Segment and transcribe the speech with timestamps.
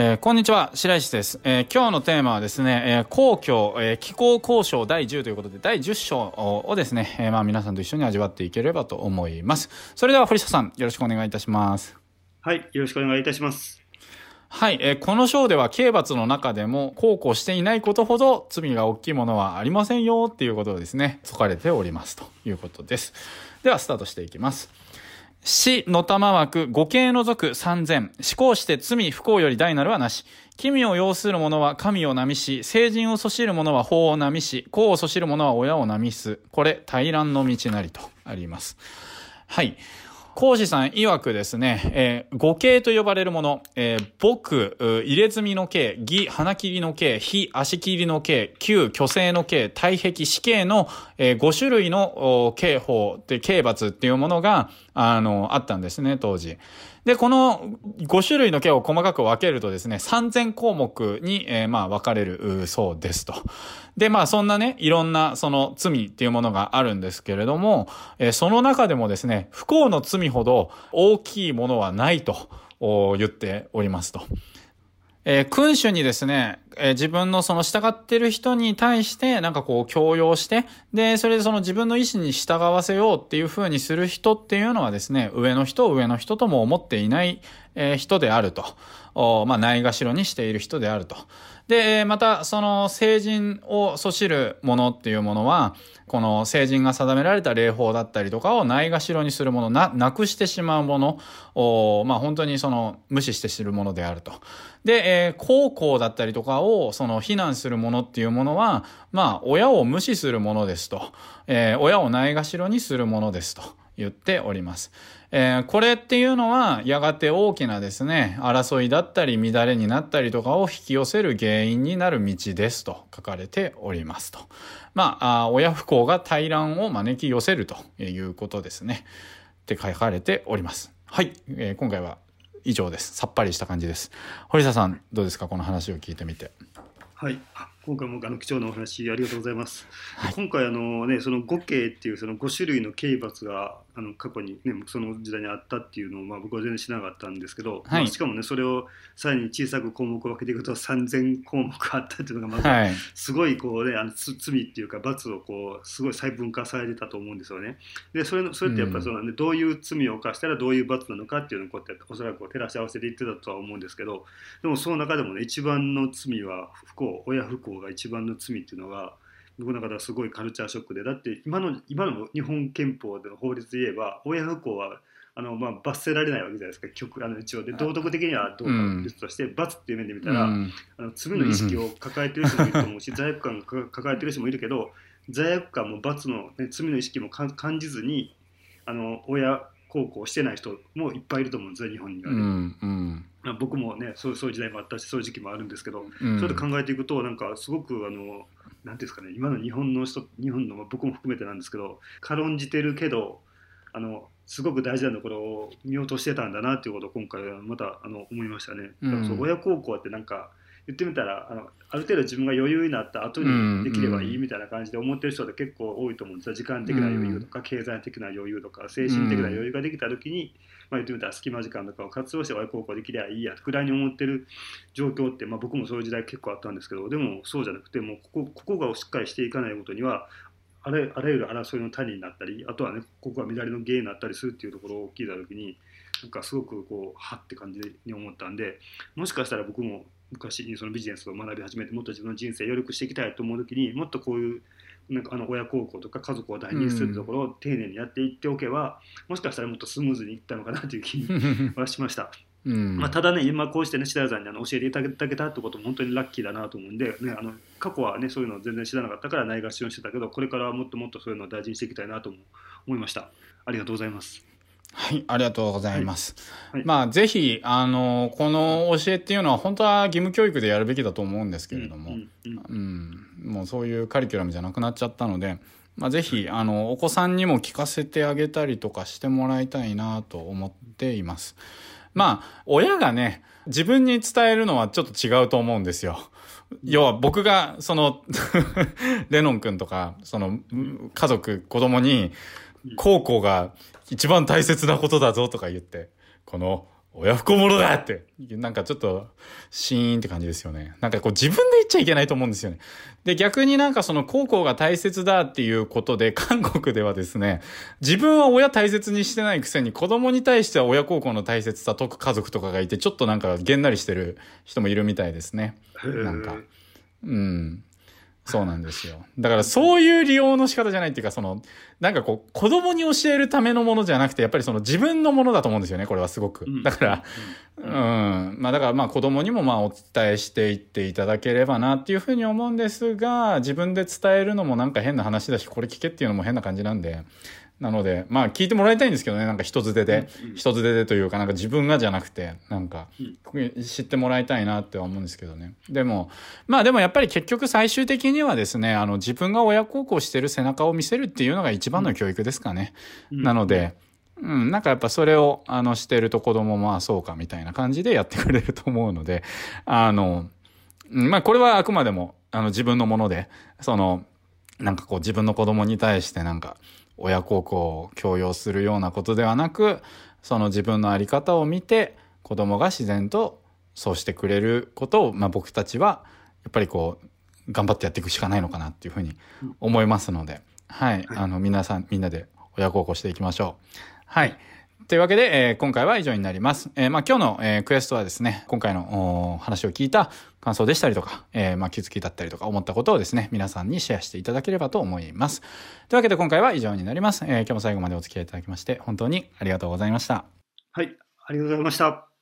[0.00, 1.40] えー、こんにちは、白石です。
[1.42, 6.20] えー、今日のテーマはですね、えー、皇居、えー、気候交渉第10ということで、第10章
[6.68, 9.68] をですね、えー、まあ皆さんと一緒に味わっていければと思います。
[9.96, 11.96] それでは堀下さん、よろしくお願いいたします。
[12.42, 13.82] はい、よろしくお願いいたします。
[14.48, 23.14] はい、えー、この章では刑罰の中でも、航行していないことほど罪が大きいものはありませんよっていうことをですね、説かれておりますということです。
[23.64, 24.70] では、スタートしていきます。
[25.42, 28.10] 死の玉枠五形除く三千。
[28.18, 30.24] 思考して罪不幸より大なるはなし。
[30.56, 36.40] 君を要する者は神をなみし、成人をそしる者は法をなみし、公をそしる者は親をなみす。
[36.50, 38.76] これ、対乱の道なりとあります。
[39.46, 39.76] はい。
[40.38, 56.56] 講師さん曰くですね、えー、語形と呼ばれるもの、えー、僕、入れ墨の形、義、花切りの形、非、足切りの形、旧、虚勢の形、体壁、死刑の、えー、5種類の刑法で刑罰っていうものが、あの、あったんですね、当時。
[57.04, 63.34] で、この5種類の毛を細かく分けるとですね、3000項目に、えー、まあ分かれるそうですと。
[63.98, 72.48] で、まあそんなね、いろんなその罪っていうものがあるんですけれども、えー、その中でもですね、不幸の罪ほど大きいものはないと
[72.80, 74.22] 言っておりますと。
[75.24, 87.40] えー、君主にですね、えー、自分のその従ってる人に対して、なんかこう強要して、で、それでその自分の意思に従わせようっていう風にする人っていうのはですね、上の人上の人とも思っていない、
[87.74, 88.64] えー、人であると。
[89.46, 91.16] まあ、ないがしろにしている人であると。
[91.66, 95.74] で、また、その成人をそしるものっていうものは、
[96.06, 101.18] この成人が定められた礼法だったりとかをないがしろにするもの、な、なくしてしまうもの
[101.54, 104.32] を、まあ本当にその無視して知るものであると。
[104.84, 111.12] で、えー、高校だったりとかをその非難するものっていうものは、まあ親を無視するものですと。
[111.46, 113.62] えー、親をないがしろにするものですと。
[113.98, 114.90] 言っております。
[115.30, 124.38] えー、これっていうのはやがて大きなですね、争いだったり乱れになったりとかを引き寄せる原因になる道ですと書かれておりますと。
[124.94, 129.04] まあ、あ親不幸が大乱を招き寄せるということですね。
[129.62, 130.90] って書かれております。
[131.04, 132.16] はい、えー、今回は
[132.64, 133.14] 以上です。
[133.14, 134.10] さっぱりした感じです。
[134.48, 135.46] 堀田さん、どうですか？
[135.46, 136.50] この話を聞いてみて。
[137.14, 137.38] はい。
[137.88, 139.86] 今回もあの貴重なお話ありがとうございます。
[140.18, 150.54] はい、今回あのねその五刑っていうその五種類の刑罰があの過去にねその時代にあったっていうのをまあ僕は全然知らなかったんですけど、はい、まあ、しかもねそれをさらに小さく項目を分けてい。
[150.54, 154.34] くと3000項目あったっていうのがまたすごいこうねあの罪
[154.64, 157.78] っていうか罰をこうすごい細分化されてたと思うんですよね。
[158.12, 164.26] でそれそれってやっぱりその、ね、どういう罪を犯したらどういう罰なのかっていうのをこうやっておそらく照らし合わせていってたとは思うんですけど
[164.62, 169.14] でもその中でもね一番の罪は不幸親不幸が一番の罪っていうのが
[169.58, 171.02] 僕の中ではすごいカルチャーショックで。
[171.02, 175.00] だって今の今の日本憲法での法律で言えば親不孝は
[175.34, 176.88] あのまあ罰せられないわけじゃないですか。
[176.88, 177.64] 曲あの一応。
[177.64, 184.92] で道徳的にはどうか別として、うん、罰っていう面で見たら、うん、あの罪の意識を抱えてる人もいると思うし、 罪悪感を抱えてる人もいるけど
[185.30, 188.34] 罪悪感も罰の、ね、罪の意識も感じずに
[188.86, 192.36] あの親孝行してない人もいっぱいいると思うんですよ日本にはね。
[192.38, 193.24] うんうん
[193.58, 198.46] 僕もねそうそういう時代もあったしそういう時期もあるんですけど、うん、それで考えていくとなんかすごくあの
[198.84, 203.40] なんていうんですかね今の日本の人日本の僕も含めてなんですけど軽んじてるけど
[203.92, 208.90] あのすごく大事なところを見落としてたんだなっていうことを今回はまたあの思いましたね。
[209.02, 210.50] うん、そう親孝行ってなんか
[210.88, 216.54] 言ってみたらあのある程度自分が余裕になった後にできればいいみたいな感じで思ってる人って結構多いと思うんですよ。
[216.54, 220.54] 時間的な余裕とか経済的な余裕とか精神的な余裕ができた時に、
[220.90, 224.46] まあ、言ってみたら隙間時間とかを活用して親孝行できればいいやくらいに思ってる
[224.94, 230.26] 状況って、まあ、僕もそういう時代結構あったんですけどでもそうじゃなくてもうここここがしっかりしていかないことには
[230.82, 235.76] あらあらゆる争いの谷になったりあとはねここが乱れの原因になったりするっていうところを聞いた時に
[236.22, 238.78] なんかすごくこうはって感じに思ったんで
[239.14, 244.62] もしかしたら僕も昔にそのビジネスを学び始めてもっと自分の人生をよくしていきたいと思う時にもっとこういう
[245.10, 251.26] なんかあの親孝行とか家族を大事にするところを丁寧にやっていっておけば、もしかしたらもっとスムーズにいったのかなという気
[251.76, 252.30] はしました。
[252.66, 262.34] うんまあ、ただね、今こうしてね、白谷さんにあの教えていただけたってことも本当にラッキーだなと思うんで、ね、あの過去はね、そういうの全然知らなかったからないがしろにしてたけど、これからはもっともっとそういうのを大事にしていきたいなと
[262.86, 263.30] 思いました。
[263.64, 264.47] ありがとうございます。
[264.92, 266.34] はい、ありがとうございます。
[266.72, 275.58] はいはい、まあ、ぜひ、あの、この教えっていうのは本当は義務教育でやるべきだと思うんですけれども、うん、うんうん、もうそういうカリキュラムじゃなくなっちゃったので、
[275.96, 281.56] まあ、ぜひ、あの、お子さんにも聞かせてあげたりとかしてもらいたいなと思っています。
[282.14, 286.18] まあ、親がね、自分に伝えるのはちょっと違うと思うんですよ。
[286.84, 288.22] 要は僕が、その
[289.30, 290.58] レノン君とか、その、
[291.14, 292.32] 家族、子供に、
[292.96, 293.72] 高校が
[294.10, 296.08] 一番大切なことだぞとか言って、
[296.44, 296.86] この
[297.20, 299.28] 親不孝者だって、なんかちょっと、
[299.70, 300.94] シーンって感じですよね。
[301.00, 302.78] なんかこう自分で言っちゃいけないと思うんですよね。
[303.24, 307.60] で、逆になんかその孝行が大切だっていうことで、韓国ではですね、
[308.00, 315.76] 自分は親大切にしてないくせに子供に対しては親孝行の大切さ解く家族とかがいて、ちょっとなんかげんなりしてる人もいるみたいですね。
[316.04, 316.54] なんか。
[317.24, 317.82] うん。
[318.50, 319.24] そうなんですよ。
[319.38, 321.60] だからそういう利用の仕方じゃないっていうか、その、
[322.00, 326.64] なんかこう、子供に教えるためのものじゃなくて、やっぱりその自分のものだと思うんですよね、これはすごく。
[326.82, 327.24] だから、
[327.76, 337.22] うん、まあだからまあ子供にもまあお伝えしていっていただければなっていうふうに思うんですが、自分で伝えるのもなんか変な話だし、これ聞けっていうのも変な感じなんで、
[337.80, 343.06] なので、まあ聞いてもらいたいんですけどね、なんか人づてで、うんうん、人づてでというか、なんか自分がじゃなくて、なんか、
[343.84, 345.74] 知ってもらいたいなって思うんですけどね。
[345.88, 346.30] でも、
[346.66, 352.94] まあでもやっぱり結局最終的にはですね、あの自分が親孝行してる背中を見せるっていうのが一番の教育ですかね。
[353.30, 353.94] うん、なので、
[354.42, 359.42] うん、なんかやっぱそれを、あの、してると子供も、まあそうかみたいな感じでやってくれると思うので、
[359.84, 360.48] あの、
[361.10, 363.48] まあこれはあくまでも、あの自分のもので、
[363.80, 364.24] その、
[364.78, 366.76] なんかこう自分の子供に対してなんか、
[367.18, 370.00] 親孝行を強要するようなことではなく、
[370.42, 373.60] その自分の在り方を見て、子供が自然と
[373.94, 376.24] そうしてくれることを、まあ、僕たちは、
[376.64, 379.36] やっぱりこう、頑張ってやっていくしかないのかなっていうふうに
[379.80, 383.84] 思いますので、はい、あの、皆さん、みんなで親孝行していきましょう。
[384.24, 384.56] はい。
[385.06, 386.90] というわけで、えー、今回は以上になります。
[386.96, 390.30] えー、まあ今日の、えー、クエストはですね、今回の話を聞いた
[390.60, 395.62] 感想でしたりとか、え、まあ気づきだったりとか思ったことをですね、皆さんにシェアしていただければと思います。
[396.08, 397.44] というわけで今回は以上になります。
[397.46, 400.44] え、今日も最後までお付き合いいただきまして、本当にありがとうございました。
[400.92, 401.16] はい、
[401.46, 402.37] ありがとうございました。